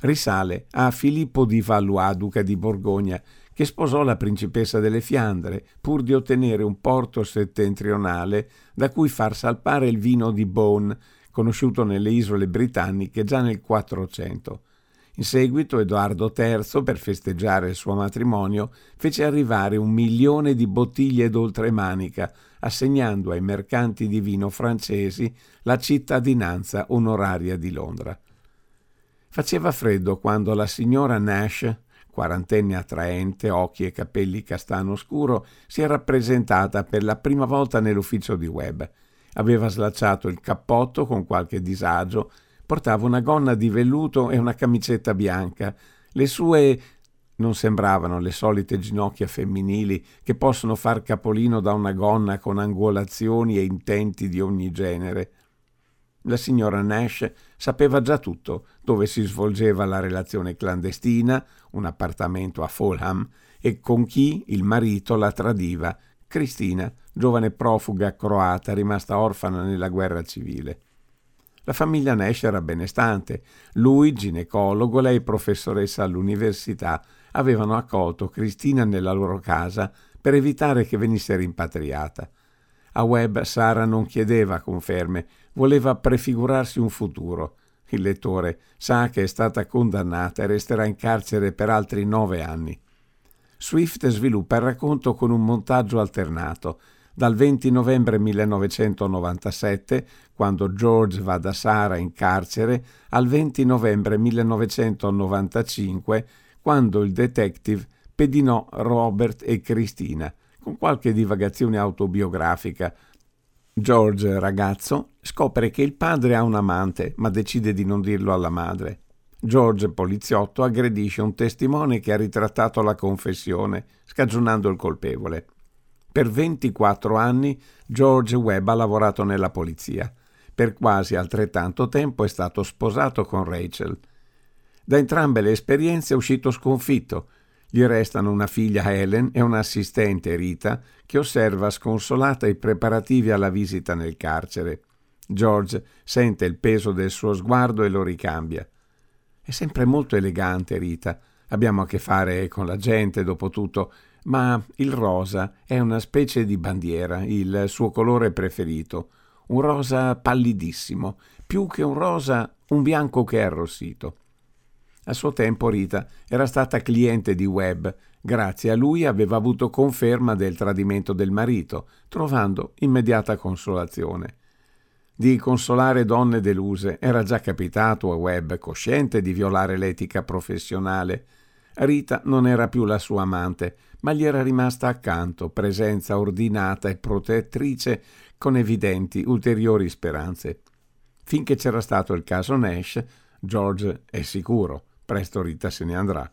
Risale 0.00 0.66
a 0.72 0.90
Filippo 0.90 1.46
di 1.46 1.62
Valois, 1.62 2.16
duca 2.16 2.42
di 2.42 2.54
Borgogna, 2.54 3.22
che 3.54 3.64
sposò 3.64 4.02
la 4.02 4.16
principessa 4.16 4.78
delle 4.78 5.00
Fiandre 5.00 5.66
pur 5.80 6.02
di 6.02 6.12
ottenere 6.12 6.62
un 6.62 6.80
porto 6.80 7.22
settentrionale 7.22 8.48
da 8.74 8.90
cui 8.90 9.08
far 9.08 9.34
salpare 9.34 9.88
il 9.88 9.98
vino 9.98 10.32
di 10.32 10.44
Beaune, 10.44 10.98
conosciuto 11.30 11.84
nelle 11.84 12.10
isole 12.10 12.48
britanniche 12.48 13.24
già 13.24 13.40
nel 13.40 13.60
400. 13.60 14.62
In 15.16 15.24
seguito 15.24 15.78
Edoardo 15.78 16.32
III, 16.34 16.82
per 16.82 16.96
festeggiare 16.96 17.68
il 17.68 17.74
suo 17.74 17.94
matrimonio, 17.94 18.70
fece 18.96 19.24
arrivare 19.24 19.76
un 19.76 19.90
milione 19.90 20.54
di 20.54 20.66
bottiglie 20.66 21.28
d'oltremanica, 21.28 22.32
assegnando 22.60 23.32
ai 23.32 23.40
mercanti 23.40 24.06
di 24.06 24.20
vino 24.20 24.48
francesi 24.48 25.32
la 25.62 25.76
cittadinanza 25.78 26.86
onoraria 26.88 27.56
di 27.56 27.70
Londra. 27.70 28.18
Faceva 29.28 29.72
freddo 29.72 30.18
quando 30.18 30.54
la 30.54 30.66
signora 30.66 31.18
Nash, 31.18 31.70
quarantenne 32.10 32.74
attraente, 32.76 33.50
occhi 33.50 33.84
e 33.84 33.92
capelli 33.92 34.42
castano 34.42 34.96
scuro, 34.96 35.46
si 35.66 35.82
è 35.82 35.86
rappresentata 35.86 36.82
per 36.82 37.02
la 37.02 37.16
prima 37.16 37.44
volta 37.44 37.80
nell'ufficio 37.80 38.36
di 38.36 38.46
Webb. 38.46 38.82
Aveva 39.34 39.68
slacciato 39.68 40.28
il 40.28 40.40
cappotto 40.40 41.06
con 41.06 41.24
qualche 41.24 41.60
disagio 41.60 42.30
Portava 42.70 43.04
una 43.04 43.18
gonna 43.18 43.54
di 43.54 43.68
velluto 43.68 44.30
e 44.30 44.38
una 44.38 44.54
camicetta 44.54 45.12
bianca. 45.12 45.74
Le 46.12 46.26
sue 46.28 46.80
non 47.34 47.52
sembravano 47.56 48.20
le 48.20 48.30
solite 48.30 48.78
ginocchia 48.78 49.26
femminili 49.26 50.04
che 50.22 50.36
possono 50.36 50.76
far 50.76 51.02
capolino 51.02 51.58
da 51.58 51.72
una 51.72 51.92
gonna 51.92 52.38
con 52.38 52.58
angolazioni 52.58 53.58
e 53.58 53.64
intenti 53.64 54.28
di 54.28 54.40
ogni 54.40 54.70
genere. 54.70 55.32
La 56.22 56.36
signora 56.36 56.80
Nash 56.80 57.28
sapeva 57.56 58.00
già 58.02 58.18
tutto, 58.18 58.66
dove 58.80 59.06
si 59.06 59.22
svolgeva 59.22 59.84
la 59.84 59.98
relazione 59.98 60.54
clandestina, 60.54 61.44
un 61.72 61.86
appartamento 61.86 62.62
a 62.62 62.68
Fulham, 62.68 63.28
e 63.60 63.80
con 63.80 64.06
chi 64.06 64.44
il 64.46 64.62
marito 64.62 65.16
la 65.16 65.32
tradiva, 65.32 65.98
Cristina, 66.30 66.88
giovane 67.12 67.50
profuga 67.50 68.14
croata 68.14 68.72
rimasta 68.72 69.18
orfana 69.18 69.64
nella 69.64 69.88
guerra 69.88 70.22
civile. 70.22 70.80
La 71.64 71.72
famiglia 71.72 72.14
Nash 72.14 72.44
era 72.44 72.60
benestante. 72.60 73.42
Lui, 73.72 74.12
ginecologo, 74.12 75.00
lei 75.00 75.22
professoressa 75.22 76.04
all'università, 76.04 77.04
avevano 77.32 77.74
accolto 77.74 78.28
Cristina 78.28 78.84
nella 78.84 79.10
loro 79.10 79.40
casa 79.40 79.90
per 80.20 80.34
evitare 80.34 80.86
che 80.86 80.96
venisse 80.96 81.34
rimpatriata. 81.34 82.30
A 82.92 83.02
Webb 83.02 83.40
Sara 83.40 83.84
non 83.84 84.06
chiedeva 84.06 84.60
conferme, 84.60 85.26
voleva 85.54 85.96
prefigurarsi 85.96 86.78
un 86.78 86.90
futuro. 86.90 87.56
Il 87.88 88.02
lettore 88.02 88.60
sa 88.76 89.08
che 89.08 89.24
è 89.24 89.26
stata 89.26 89.66
condannata 89.66 90.44
e 90.44 90.46
resterà 90.46 90.84
in 90.84 90.94
carcere 90.94 91.50
per 91.50 91.70
altri 91.70 92.04
nove 92.04 92.44
anni. 92.44 92.80
Swift 93.62 94.08
sviluppa 94.08 94.56
il 94.56 94.62
racconto 94.62 95.12
con 95.12 95.30
un 95.30 95.44
montaggio 95.44 96.00
alternato 96.00 96.80
dal 97.12 97.34
20 97.34 97.70
novembre 97.70 98.18
1997, 98.18 100.06
quando 100.32 100.72
George 100.72 101.20
va 101.20 101.36
da 101.36 101.52
Sara 101.52 101.98
in 101.98 102.14
carcere, 102.14 102.82
al 103.10 103.26
20 103.26 103.66
novembre 103.66 104.16
1995, 104.16 106.26
quando 106.62 107.02
il 107.02 107.12
detective 107.12 107.86
pedinò 108.14 108.66
Robert 108.70 109.42
e 109.44 109.60
Cristina, 109.60 110.32
con 110.58 110.78
qualche 110.78 111.12
divagazione 111.12 111.76
autobiografica. 111.76 112.94
George, 113.74 114.38
ragazzo, 114.38 115.10
scopre 115.20 115.68
che 115.68 115.82
il 115.82 115.92
padre 115.92 116.34
ha 116.34 116.42
un 116.42 116.54
amante, 116.54 117.12
ma 117.18 117.28
decide 117.28 117.74
di 117.74 117.84
non 117.84 118.00
dirlo 118.00 118.32
alla 118.32 118.48
madre. 118.48 119.00
George, 119.42 119.90
poliziotto, 119.90 120.62
aggredisce 120.62 121.22
un 121.22 121.34
testimone 121.34 121.98
che 121.98 122.12
ha 122.12 122.16
ritrattato 122.16 122.82
la 122.82 122.94
confessione, 122.94 123.86
scagionando 124.04 124.68
il 124.68 124.76
colpevole. 124.76 125.46
Per 126.12 126.28
24 126.28 127.16
anni 127.16 127.58
George 127.86 128.36
Webb 128.36 128.68
ha 128.68 128.74
lavorato 128.74 129.24
nella 129.24 129.50
polizia. 129.50 130.12
Per 130.54 130.74
quasi 130.74 131.14
altrettanto 131.14 131.88
tempo 131.88 132.24
è 132.24 132.28
stato 132.28 132.62
sposato 132.62 133.24
con 133.24 133.44
Rachel. 133.44 133.98
Da 134.84 134.98
entrambe 134.98 135.40
le 135.40 135.52
esperienze 135.52 136.12
è 136.12 136.16
uscito 136.16 136.50
sconfitto. 136.50 137.28
Gli 137.70 137.82
restano 137.84 138.30
una 138.30 138.46
figlia 138.46 138.92
Helen 138.92 139.30
e 139.32 139.40
un'assistente 139.40 140.34
Rita 140.36 140.82
che 141.06 141.16
osserva 141.16 141.70
sconsolata 141.70 142.46
i 142.46 142.56
preparativi 142.56 143.30
alla 143.30 143.48
visita 143.48 143.94
nel 143.94 144.18
carcere. 144.18 144.82
George 145.26 145.82
sente 146.04 146.44
il 146.44 146.58
peso 146.58 146.92
del 146.92 147.10
suo 147.10 147.32
sguardo 147.32 147.84
e 147.84 147.88
lo 147.88 148.02
ricambia. 148.02 148.68
È 149.50 149.52
sempre 149.52 149.84
molto 149.84 150.14
elegante 150.14 150.78
Rita. 150.78 151.18
Abbiamo 151.48 151.82
a 151.82 151.86
che 151.86 151.98
fare 151.98 152.46
con 152.46 152.66
la 152.66 152.76
gente, 152.76 153.24
dopo 153.24 153.50
tutto, 153.50 153.92
ma 154.26 154.62
il 154.76 154.92
rosa 154.92 155.54
è 155.66 155.80
una 155.80 155.98
specie 155.98 156.44
di 156.44 156.56
bandiera, 156.56 157.24
il 157.24 157.64
suo 157.66 157.90
colore 157.90 158.30
preferito, 158.30 159.08
un 159.48 159.60
rosa 159.60 160.14
pallidissimo, 160.14 161.18
più 161.44 161.66
che 161.66 161.82
un 161.82 161.94
rosa 161.94 162.54
un 162.68 162.82
bianco 162.82 163.24
che 163.24 163.40
è 163.40 163.42
arrossito. 163.42 164.18
A 165.06 165.12
suo 165.14 165.32
tempo 165.32 165.68
Rita 165.68 166.06
era 166.28 166.46
stata 166.46 166.78
cliente 166.78 167.34
di 167.34 167.44
Webb, 167.44 167.88
grazie 168.20 168.70
a 168.70 168.76
lui 168.76 169.04
aveva 169.04 169.34
avuto 169.34 169.68
conferma 169.68 170.36
del 170.36 170.56
tradimento 170.56 171.12
del 171.12 171.32
marito, 171.32 171.88
trovando 172.06 172.74
immediata 172.76 173.34
consolazione. 173.34 174.36
Di 175.20 175.36
consolare 175.36 176.06
donne 176.06 176.40
deluse 176.40 176.98
era 176.98 177.22
già 177.22 177.40
capitato 177.40 178.10
a 178.10 178.14
Webb, 178.14 178.54
cosciente 178.54 179.20
di 179.20 179.34
violare 179.34 179.76
l'etica 179.76 180.22
professionale, 180.22 181.26
Rita 181.74 182.22
non 182.24 182.46
era 182.46 182.68
più 182.68 182.86
la 182.86 182.98
sua 182.98 183.20
amante, 183.20 183.76
ma 184.00 184.14
gli 184.14 184.24
era 184.24 184.42
rimasta 184.42 184.88
accanto, 184.88 185.50
presenza 185.50 186.18
ordinata 186.18 186.88
e 186.88 186.96
protettrice 186.96 188.02
con 188.38 188.56
evidenti 188.56 189.22
ulteriori 189.26 189.90
speranze. 189.90 190.62
Finché 191.22 191.54
c'era 191.54 191.82
stato 191.82 192.14
il 192.14 192.24
caso 192.24 192.56
Nash, 192.56 193.04
George 193.40 194.04
è 194.06 194.22
sicuro, 194.22 194.84
presto 195.04 195.42
Rita 195.42 195.68
se 195.68 195.84
ne 195.84 195.96
andrà. 195.96 196.32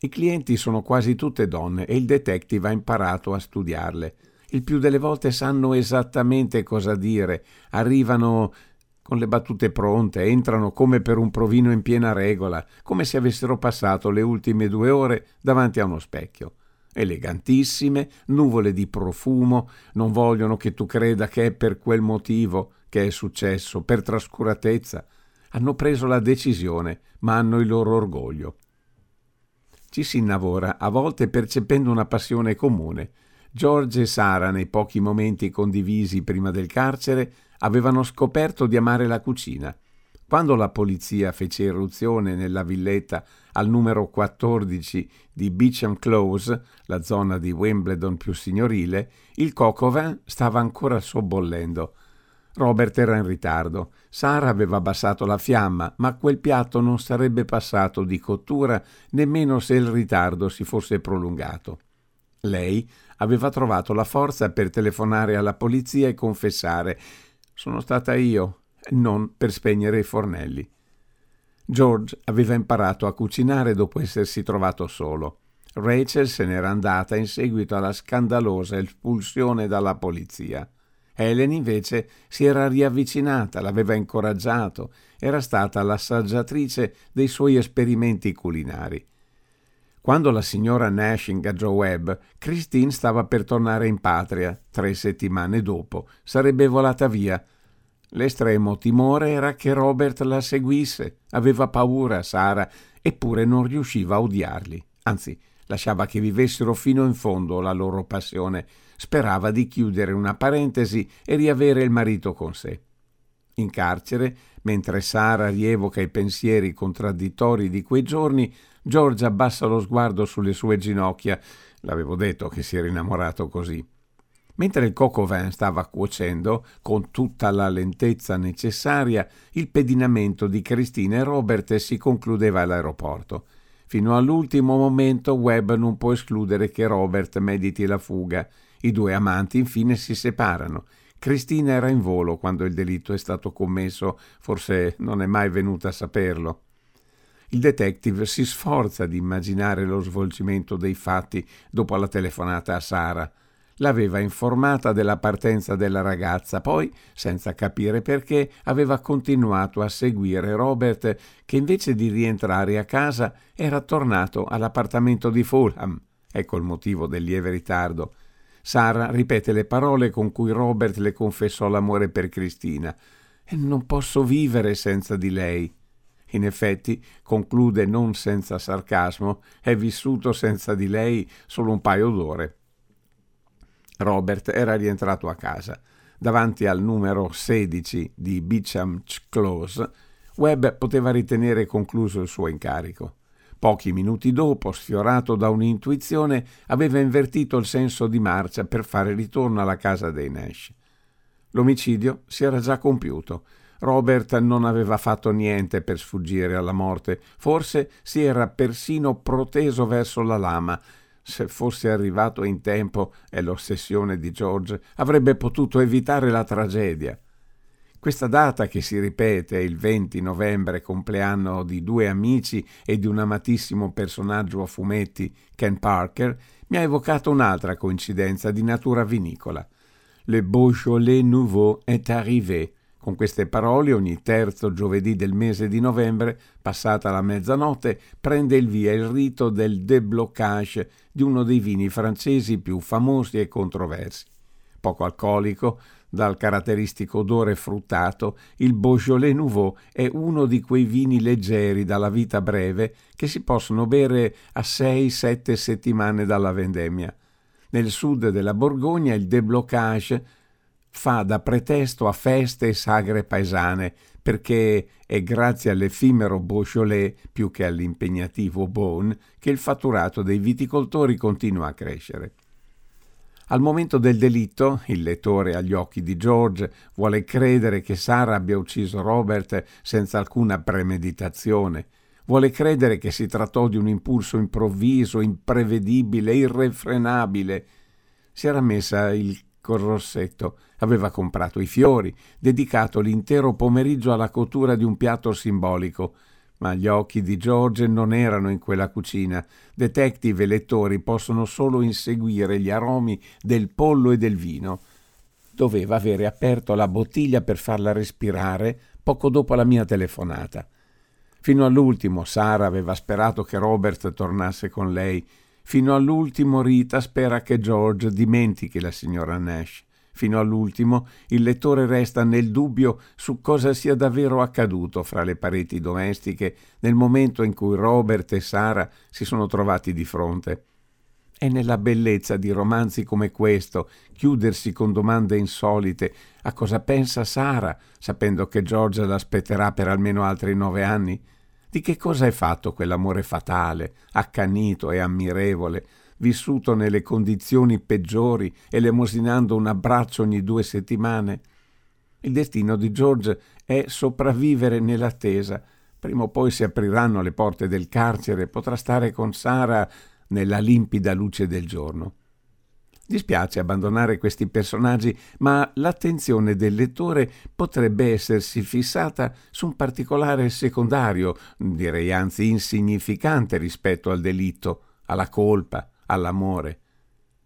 I 0.00 0.08
clienti 0.08 0.56
sono 0.56 0.82
quasi 0.82 1.14
tutte 1.14 1.46
donne 1.46 1.86
e 1.86 1.94
il 1.94 2.04
detective 2.04 2.66
ha 2.66 2.72
imparato 2.72 3.32
a 3.32 3.38
studiarle. 3.38 4.16
Il 4.54 4.62
più 4.62 4.78
delle 4.78 4.98
volte 4.98 5.32
sanno 5.32 5.72
esattamente 5.72 6.62
cosa 6.62 6.94
dire, 6.94 7.44
arrivano 7.70 8.54
con 9.02 9.18
le 9.18 9.26
battute 9.26 9.72
pronte, 9.72 10.22
entrano 10.22 10.70
come 10.70 11.00
per 11.00 11.18
un 11.18 11.32
provino 11.32 11.72
in 11.72 11.82
piena 11.82 12.12
regola, 12.12 12.64
come 12.84 13.04
se 13.04 13.16
avessero 13.16 13.58
passato 13.58 14.10
le 14.10 14.22
ultime 14.22 14.68
due 14.68 14.90
ore 14.90 15.26
davanti 15.40 15.80
a 15.80 15.86
uno 15.86 15.98
specchio. 15.98 16.52
Elegantissime, 16.92 18.08
nuvole 18.26 18.72
di 18.72 18.86
profumo, 18.86 19.68
non 19.94 20.12
vogliono 20.12 20.56
che 20.56 20.72
tu 20.72 20.86
creda 20.86 21.26
che 21.26 21.46
è 21.46 21.50
per 21.50 21.80
quel 21.80 22.00
motivo 22.00 22.74
che 22.88 23.06
è 23.06 23.10
successo, 23.10 23.82
per 23.82 24.02
trascuratezza. 24.02 25.04
Hanno 25.50 25.74
preso 25.74 26.06
la 26.06 26.20
decisione, 26.20 27.00
ma 27.20 27.38
hanno 27.38 27.58
il 27.58 27.66
loro 27.66 27.96
orgoglio. 27.96 28.58
Ci 29.88 30.04
si 30.04 30.18
innavora, 30.18 30.78
a 30.78 30.90
volte 30.90 31.26
percependo 31.26 31.90
una 31.90 32.06
passione 32.06 32.54
comune. 32.54 33.10
George 33.56 34.00
e 34.00 34.06
Sara, 34.06 34.50
nei 34.50 34.66
pochi 34.66 34.98
momenti 34.98 35.48
condivisi 35.48 36.22
prima 36.22 36.50
del 36.50 36.66
carcere, 36.66 37.32
avevano 37.58 38.02
scoperto 38.02 38.66
di 38.66 38.76
amare 38.76 39.06
la 39.06 39.20
cucina. 39.20 39.72
Quando 40.26 40.56
la 40.56 40.70
polizia 40.70 41.30
fece 41.30 41.62
irruzione 41.62 42.34
nella 42.34 42.64
villetta 42.64 43.24
al 43.52 43.68
numero 43.68 44.08
14 44.08 45.08
di 45.32 45.52
Beecham 45.52 46.00
Close, 46.00 46.62
la 46.86 47.00
zona 47.02 47.38
di 47.38 47.52
Wimbledon 47.52 48.16
più 48.16 48.32
signorile, 48.32 49.08
il 49.36 49.52
cocovin 49.52 50.18
stava 50.24 50.58
ancora 50.58 50.98
sobbollendo. 50.98 51.94
Robert 52.54 52.98
era 52.98 53.14
in 53.18 53.24
ritardo. 53.24 53.92
Sara 54.08 54.48
aveva 54.48 54.78
abbassato 54.78 55.26
la 55.26 55.38
fiamma, 55.38 55.94
ma 55.98 56.14
quel 56.14 56.38
piatto 56.38 56.80
non 56.80 56.98
sarebbe 56.98 57.44
passato 57.44 58.02
di 58.02 58.18
cottura 58.18 58.82
nemmeno 59.10 59.60
se 59.60 59.76
il 59.76 59.86
ritardo 59.86 60.48
si 60.48 60.64
fosse 60.64 60.98
prolungato. 60.98 61.78
Lei 62.44 62.88
aveva 63.18 63.48
trovato 63.50 63.92
la 63.92 64.04
forza 64.04 64.50
per 64.50 64.70
telefonare 64.70 65.36
alla 65.36 65.54
polizia 65.54 66.08
e 66.08 66.14
confessare 66.14 66.98
sono 67.54 67.80
stata 67.80 68.14
io, 68.14 68.62
non 68.90 69.34
per 69.36 69.52
spegnere 69.52 70.00
i 70.00 70.02
fornelli. 70.02 70.68
George 71.64 72.18
aveva 72.24 72.54
imparato 72.54 73.06
a 73.06 73.14
cucinare 73.14 73.74
dopo 73.74 74.00
essersi 74.00 74.42
trovato 74.42 74.86
solo. 74.86 75.38
Rachel 75.74 76.28
se 76.28 76.44
n'era 76.44 76.68
andata 76.68 77.16
in 77.16 77.26
seguito 77.26 77.76
alla 77.76 77.92
scandalosa 77.92 78.76
espulsione 78.78 79.66
dalla 79.66 79.94
polizia. 79.94 80.68
Helen 81.14 81.52
invece 81.52 82.08
si 82.28 82.44
era 82.44 82.68
riavvicinata, 82.68 83.60
l'aveva 83.60 83.94
incoraggiato, 83.94 84.92
era 85.18 85.40
stata 85.40 85.82
l'assaggiatrice 85.82 86.94
dei 87.12 87.28
suoi 87.28 87.56
esperimenti 87.56 88.32
culinari. 88.32 89.06
Quando 90.04 90.30
la 90.30 90.42
signora 90.42 90.90
Nash 90.90 91.28
ingaggiò 91.28 91.70
Webb, 91.70 92.10
Christine 92.36 92.90
stava 92.90 93.24
per 93.24 93.42
tornare 93.42 93.86
in 93.86 94.00
patria. 94.00 94.54
Tre 94.70 94.92
settimane 94.92 95.62
dopo 95.62 96.08
sarebbe 96.22 96.66
volata 96.66 97.08
via. 97.08 97.42
L'estremo 98.10 98.76
timore 98.76 99.30
era 99.30 99.54
che 99.54 99.72
Robert 99.72 100.20
la 100.20 100.42
seguisse. 100.42 101.20
Aveva 101.30 101.68
paura, 101.68 102.22
Sara, 102.22 102.70
eppure 103.00 103.46
non 103.46 103.64
riusciva 103.64 104.16
a 104.16 104.20
odiarli. 104.20 104.84
Anzi, 105.04 105.40
lasciava 105.68 106.04
che 106.04 106.20
vivessero 106.20 106.74
fino 106.74 107.06
in 107.06 107.14
fondo 107.14 107.62
la 107.62 107.72
loro 107.72 108.04
passione. 108.04 108.66
Sperava 108.96 109.50
di 109.50 109.66
chiudere 109.66 110.12
una 110.12 110.34
parentesi 110.34 111.08
e 111.24 111.34
riavere 111.34 111.82
il 111.82 111.88
marito 111.88 112.34
con 112.34 112.52
sé. 112.52 112.78
In 113.54 113.70
carcere, 113.70 114.36
mentre 114.64 115.00
Sara 115.00 115.48
rievoca 115.48 116.02
i 116.02 116.10
pensieri 116.10 116.74
contraddittori 116.74 117.70
di 117.70 117.80
quei 117.80 118.02
giorni, 118.02 118.54
George 118.86 119.24
abbassa 119.24 119.64
lo 119.64 119.80
sguardo 119.80 120.26
sulle 120.26 120.52
sue 120.52 120.76
ginocchia. 120.76 121.40
L'avevo 121.80 122.16
detto 122.16 122.48
che 122.48 122.62
si 122.62 122.76
era 122.76 122.86
innamorato 122.86 123.48
così. 123.48 123.82
Mentre 124.56 124.84
il 124.84 124.92
coco 124.92 125.24
vin 125.24 125.50
stava 125.50 125.86
cuocendo, 125.86 126.66
con 126.82 127.10
tutta 127.10 127.50
la 127.50 127.70
lentezza 127.70 128.36
necessaria, 128.36 129.26
il 129.52 129.70
pedinamento 129.70 130.46
di 130.46 130.60
Cristina 130.60 131.16
e 131.16 131.24
Robert 131.24 131.74
si 131.76 131.96
concludeva 131.96 132.60
all'aeroporto. 132.60 133.46
Fino 133.86 134.16
all'ultimo 134.16 134.76
momento 134.76 135.32
Webb 135.32 135.72
non 135.72 135.96
può 135.96 136.12
escludere 136.12 136.70
che 136.70 136.86
Robert 136.86 137.38
mediti 137.38 137.86
la 137.86 137.98
fuga. 137.98 138.46
I 138.82 138.92
due 138.92 139.14
amanti 139.14 139.56
infine 139.56 139.96
si 139.96 140.14
separano. 140.14 140.84
Cristina 141.18 141.72
era 141.72 141.88
in 141.88 142.02
volo 142.02 142.36
quando 142.36 142.66
il 142.66 142.74
delitto 142.74 143.14
è 143.14 143.18
stato 143.18 143.50
commesso, 143.50 144.18
forse 144.40 144.94
non 144.98 145.22
è 145.22 145.26
mai 145.26 145.48
venuta 145.48 145.88
a 145.88 145.92
saperlo. 145.92 146.63
Il 147.50 147.60
detective 147.60 148.26
si 148.26 148.44
sforza 148.44 149.06
di 149.06 149.16
immaginare 149.16 149.84
lo 149.84 150.00
svolgimento 150.00 150.76
dei 150.76 150.94
fatti 150.94 151.46
dopo 151.70 151.96
la 151.96 152.08
telefonata 152.08 152.74
a 152.74 152.80
Sara. 152.80 153.30
L'aveva 153.78 154.20
informata 154.20 154.92
della 154.92 155.18
partenza 155.18 155.74
della 155.74 156.00
ragazza, 156.00 156.60
poi, 156.60 156.92
senza 157.12 157.54
capire 157.54 158.02
perché, 158.02 158.50
aveva 158.64 159.00
continuato 159.00 159.82
a 159.82 159.88
seguire 159.88 160.54
Robert, 160.54 161.16
che 161.44 161.56
invece 161.56 161.94
di 161.94 162.08
rientrare 162.08 162.78
a 162.78 162.84
casa 162.84 163.34
era 163.54 163.80
tornato 163.80 164.44
all'appartamento 164.44 165.28
di 165.28 165.42
Fulham. 165.42 166.00
Ecco 166.30 166.56
il 166.56 166.62
motivo 166.62 167.06
del 167.06 167.24
lieve 167.24 167.50
ritardo. 167.50 168.14
Sara 168.62 169.10
ripete 169.10 169.52
le 169.52 169.64
parole 169.64 170.08
con 170.10 170.32
cui 170.32 170.50
Robert 170.50 170.96
le 170.96 171.12
confessò 171.12 171.68
l'amore 171.68 172.08
per 172.08 172.28
Cristina. 172.28 172.96
Non 173.50 173.86
posso 173.86 174.24
vivere 174.24 174.74
senza 174.74 175.16
di 175.16 175.30
lei. 175.30 175.72
In 176.34 176.44
effetti, 176.44 177.02
conclude 177.22 177.86
non 177.86 178.14
senza 178.14 178.58
sarcasmo, 178.58 179.42
è 179.60 179.74
vissuto 179.76 180.32
senza 180.32 180.74
di 180.74 180.88
lei 180.88 181.28
solo 181.46 181.72
un 181.72 181.80
paio 181.80 182.10
d'ore. 182.10 182.56
Robert 183.98 184.48
era 184.48 184.74
rientrato 184.74 185.28
a 185.28 185.34
casa. 185.34 185.80
Davanti 186.18 186.66
al 186.66 186.82
numero 186.82 187.30
16 187.32 188.12
di 188.14 188.40
Beecham's 188.40 189.26
Close, 189.28 189.90
Webb 190.36 190.66
poteva 190.78 191.10
ritenere 191.10 191.66
concluso 191.66 192.20
il 192.20 192.28
suo 192.28 192.48
incarico. 192.48 193.16
Pochi 193.58 193.92
minuti 193.92 194.32
dopo, 194.32 194.72
sfiorato 194.72 195.36
da 195.36 195.48
un'intuizione, 195.48 196.44
aveva 196.66 196.98
invertito 196.98 197.56
il 197.56 197.66
senso 197.66 198.08
di 198.08 198.18
marcia 198.18 198.64
per 198.64 198.84
fare 198.84 199.14
ritorno 199.14 199.60
alla 199.60 199.76
casa 199.76 200.10
dei 200.10 200.28
Nash. 200.28 200.72
L'omicidio 201.50 202.22
si 202.26 202.44
era 202.44 202.58
già 202.58 202.78
compiuto. 202.78 203.44
Robert 203.84 204.38
non 204.38 204.64
aveva 204.64 204.96
fatto 204.96 205.30
niente 205.30 205.82
per 205.82 205.98
sfuggire 205.98 206.56
alla 206.56 206.72
morte, 206.72 207.20
forse 207.36 207.90
si 208.02 208.22
era 208.22 208.48
persino 208.48 209.16
proteso 209.16 209.86
verso 209.86 210.22
la 210.22 210.38
lama, 210.38 210.80
se 211.22 211.48
fosse 211.48 211.90
arrivato 211.90 212.44
in 212.44 212.62
tempo 212.62 213.12
e 213.30 213.42
l'ossessione 213.42 214.18
di 214.18 214.30
George 214.30 214.80
avrebbe 214.96 215.36
potuto 215.36 215.80
evitare 215.80 216.30
la 216.30 216.44
tragedia. 216.44 217.18
Questa 217.98 218.26
data 218.26 218.68
che 218.68 218.80
si 218.80 218.98
ripete, 218.98 219.58
il 219.58 219.76
20 219.76 220.20
novembre, 220.22 220.80
compleanno 220.80 221.62
di 221.62 221.82
due 221.82 222.08
amici 222.08 222.66
e 222.86 222.98
di 222.98 223.06
un 223.06 223.18
amatissimo 223.18 223.92
personaggio 223.92 224.62
a 224.62 224.66
fumetti, 224.66 225.34
Ken 225.54 225.78
Parker, 225.78 226.36
mi 226.68 226.78
ha 226.78 226.80
evocato 226.80 227.30
un'altra 227.30 227.76
coincidenza 227.76 228.50
di 228.50 228.62
natura 228.62 229.04
vinicola. 229.04 229.66
Le 230.24 230.42
Beaujolais 230.42 231.22
Nouveau 231.22 231.80
est 231.84 232.08
arrivé, 232.08 232.72
con 233.04 233.16
queste 233.16 233.46
parole 233.46 233.92
ogni 233.92 234.22
terzo 234.22 234.72
giovedì 234.72 235.14
del 235.14 235.34
mese 235.34 235.68
di 235.68 235.78
novembre, 235.78 236.40
passata 236.62 237.10
la 237.10 237.20
mezzanotte, 237.20 238.00
prende 238.18 238.56
il 238.56 238.66
via 238.66 238.94
il 238.94 239.04
rito 239.08 239.50
del 239.50 239.82
déblocage 239.82 240.90
di 241.12 241.22
uno 241.22 241.42
dei 241.42 241.58
vini 241.58 241.90
francesi 241.90 242.56
più 242.56 242.80
famosi 242.80 243.38
e 243.38 243.46
controversi. 243.46 244.24
Poco 244.80 245.04
alcolico, 245.04 245.80
dal 246.08 246.38
caratteristico 246.38 247.18
odore 247.18 247.56
fruttato, 247.56 248.38
il 248.56 248.72
Beaujolais 248.72 249.34
Nouveau 249.34 249.76
è 249.92 250.08
uno 250.10 250.46
di 250.46 250.62
quei 250.62 250.84
vini 250.84 251.20
leggeri 251.20 251.84
dalla 251.84 252.08
vita 252.08 252.40
breve 252.40 252.94
che 253.14 253.26
si 253.26 253.42
possono 253.42 253.86
bere 253.86 254.34
a 254.52 254.62
6-7 254.62 255.52
settimane 255.52 256.24
dalla 256.24 256.52
vendemmia. 256.52 257.14
Nel 257.68 257.90
sud 257.90 258.30
della 258.30 258.54
Borgogna 258.54 259.12
il 259.12 259.26
déblocage 259.26 260.24
fa 260.96 261.22
da 261.22 261.40
pretesto 261.40 262.06
a 262.06 262.12
feste 262.12 262.68
e 262.68 262.72
sagre 262.72 263.24
paesane, 263.24 263.92
perché 264.22 264.86
è 265.04 265.22
grazie 265.22 265.70
all'effimero 265.70 266.38
Beaujolais 266.40 267.12
più 267.30 267.50
che 267.50 267.66
all'impegnativo 267.66 268.68
Beaune 268.68 269.18
che 269.38 269.50
il 269.50 269.58
fatturato 269.58 270.22
dei 270.22 270.38
viticoltori 270.38 271.16
continua 271.16 271.66
a 271.66 271.74
crescere. 271.74 272.32
Al 273.48 273.60
momento 273.60 273.98
del 273.98 274.16
delitto, 274.16 274.80
il 274.86 275.02
lettore 275.02 275.54
agli 275.54 275.74
occhi 275.74 276.02
di 276.02 276.16
George 276.16 276.72
vuole 276.94 277.24
credere 277.24 277.82
che 277.82 277.96
Sara 277.96 278.36
abbia 278.36 278.56
ucciso 278.56 279.02
Robert 279.02 279.62
senza 279.82 280.18
alcuna 280.18 280.62
premeditazione, 280.62 281.86
vuole 282.24 282.50
credere 282.50 282.96
che 282.96 283.10
si 283.10 283.26
trattò 283.26 283.68
di 283.68 283.76
un 283.76 283.88
impulso 283.88 284.38
improvviso, 284.38 285.20
imprevedibile, 285.20 286.34
irrefrenabile. 286.34 287.66
Si 288.32 288.46
era 288.46 288.62
messa 288.62 289.12
il 289.12 289.38
col 289.64 289.80
rossetto. 289.80 290.58
Aveva 290.80 291.10
comprato 291.10 291.58
i 291.58 291.66
fiori, 291.66 292.14
dedicato 292.38 293.00
l'intero 293.00 293.54
pomeriggio 293.54 294.12
alla 294.12 294.28
cottura 294.28 294.74
di 294.76 294.84
un 294.84 294.98
piatto 294.98 295.32
simbolico. 295.32 296.12
Ma 296.58 296.74
gli 296.74 296.86
occhi 296.86 297.22
di 297.22 297.38
George 297.38 297.86
non 297.86 298.12
erano 298.12 298.50
in 298.50 298.58
quella 298.58 298.90
cucina. 298.90 299.44
Detective 299.74 300.42
e 300.42 300.46
lettori 300.46 301.00
possono 301.00 301.46
solo 301.46 301.80
inseguire 301.80 302.60
gli 302.60 302.68
aromi 302.68 303.18
del 303.40 303.70
pollo 303.70 304.10
e 304.10 304.18
del 304.18 304.36
vino. 304.36 304.80
Doveva 305.50 305.96
avere 305.96 306.26
aperto 306.26 306.74
la 306.74 306.86
bottiglia 306.86 307.40
per 307.40 307.56
farla 307.56 307.92
respirare 307.92 308.78
poco 309.02 309.30
dopo 309.30 309.54
la 309.54 309.64
mia 309.64 309.86
telefonata. 309.86 310.68
Fino 311.40 311.64
all'ultimo 311.64 312.24
Sara 312.24 312.66
aveva 312.66 312.94
sperato 312.94 313.42
che 313.42 313.56
Robert 313.56 314.12
tornasse 314.12 314.68
con 314.68 314.92
lei 314.92 315.26
Fino 315.66 315.94
all'ultimo 315.94 316.60
Rita 316.60 317.00
spera 317.00 317.40
che 317.40 317.58
George 317.58 318.10
dimentichi 318.10 318.80
la 318.80 318.90
signora 318.90 319.38
Nash. 319.38 319.82
Fino 320.12 320.38
all'ultimo 320.38 321.08
il 321.28 321.42
lettore 321.42 321.86
resta 321.86 322.22
nel 322.22 322.50
dubbio 322.50 323.00
su 323.16 323.40
cosa 323.40 323.72
sia 323.72 323.94
davvero 323.96 324.42
accaduto 324.42 325.02
fra 325.02 325.24
le 325.24 325.36
pareti 325.36 325.80
domestiche 325.80 326.54
nel 326.80 326.94
momento 326.94 327.42
in 327.42 327.54
cui 327.54 327.76
Robert 327.76 328.34
e 328.34 328.40
Sara 328.40 328.88
si 329.10 329.24
sono 329.24 329.46
trovati 329.46 329.94
di 329.94 330.04
fronte. 330.04 330.64
È 331.36 331.48
nella 331.48 331.78
bellezza 331.78 332.36
di 332.36 332.50
romanzi 332.50 333.02
come 333.02 333.30
questo 333.30 333.88
chiudersi 334.12 334.70
con 334.70 334.92
domande 334.92 335.36
insolite 335.38 336.14
a 336.42 336.52
cosa 336.52 336.78
pensa 336.80 337.24
Sara, 337.24 337.76
sapendo 337.98 338.46
che 338.46 338.62
George 338.62 339.04
l'aspetterà 339.04 339.72
per 339.72 339.88
almeno 339.88 340.22
altri 340.24 340.54
nove 340.54 340.84
anni. 340.84 341.20
Di 341.74 341.80
che 341.80 341.96
cosa 341.96 342.26
è 342.26 342.30
fatto 342.30 342.72
quell'amore 342.72 343.24
fatale, 343.24 343.94
accanito 344.12 344.92
e 344.92 345.00
ammirevole, 345.00 345.84
vissuto 346.18 346.76
nelle 346.76 347.02
condizioni 347.02 347.80
peggiori, 347.80 348.54
elemosinando 348.70 349.56
un 349.56 349.66
abbraccio 349.66 350.22
ogni 350.22 350.44
due 350.44 350.62
settimane? 350.62 351.40
Il 352.20 352.30
destino 352.30 352.76
di 352.76 352.92
George 352.92 353.40
è 353.64 353.86
sopravvivere 353.88 354.78
nell'attesa. 354.78 355.60
Prima 355.98 356.22
o 356.22 356.28
poi 356.28 356.52
si 356.52 356.62
apriranno 356.62 357.22
le 357.22 357.32
porte 357.32 357.66
del 357.66 357.88
carcere 357.88 358.46
potrà 358.46 358.76
stare 358.76 359.10
con 359.10 359.32
Sara 359.32 359.90
nella 360.28 360.60
limpida 360.60 361.12
luce 361.12 361.48
del 361.48 361.66
giorno. 361.66 362.12
Dispiace 363.06 363.60
abbandonare 363.60 364.16
questi 364.16 364.46
personaggi, 364.48 365.16
ma 365.40 365.70
l'attenzione 365.74 366.56
del 366.56 366.74
lettore 366.74 367.30
potrebbe 367.54 368.12
essersi 368.12 368.62
fissata 368.62 369.34
su 369.50 369.66
un 369.66 369.76
particolare 369.76 370.48
secondario, 370.48 371.36
direi 371.58 372.12
anzi 372.12 372.48
insignificante 372.48 373.58
rispetto 373.58 374.10
al 374.10 374.22
delitto, 374.22 374.84
alla 375.06 375.28
colpa, 375.28 375.90
all'amore. 376.06 376.80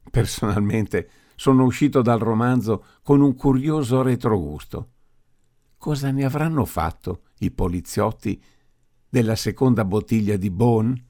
Personalmente 0.08 1.10
sono 1.34 1.64
uscito 1.64 2.02
dal 2.02 2.20
romanzo 2.20 2.84
con 3.02 3.20
un 3.20 3.34
curioso 3.34 4.00
retrogusto. 4.02 4.92
Cosa 5.76 6.12
ne 6.12 6.24
avranno 6.24 6.64
fatto 6.64 7.22
i 7.38 7.50
poliziotti 7.50 8.40
della 9.08 9.34
seconda 9.34 9.84
bottiglia 9.84 10.36
di 10.36 10.50
Beaune? 10.50 11.07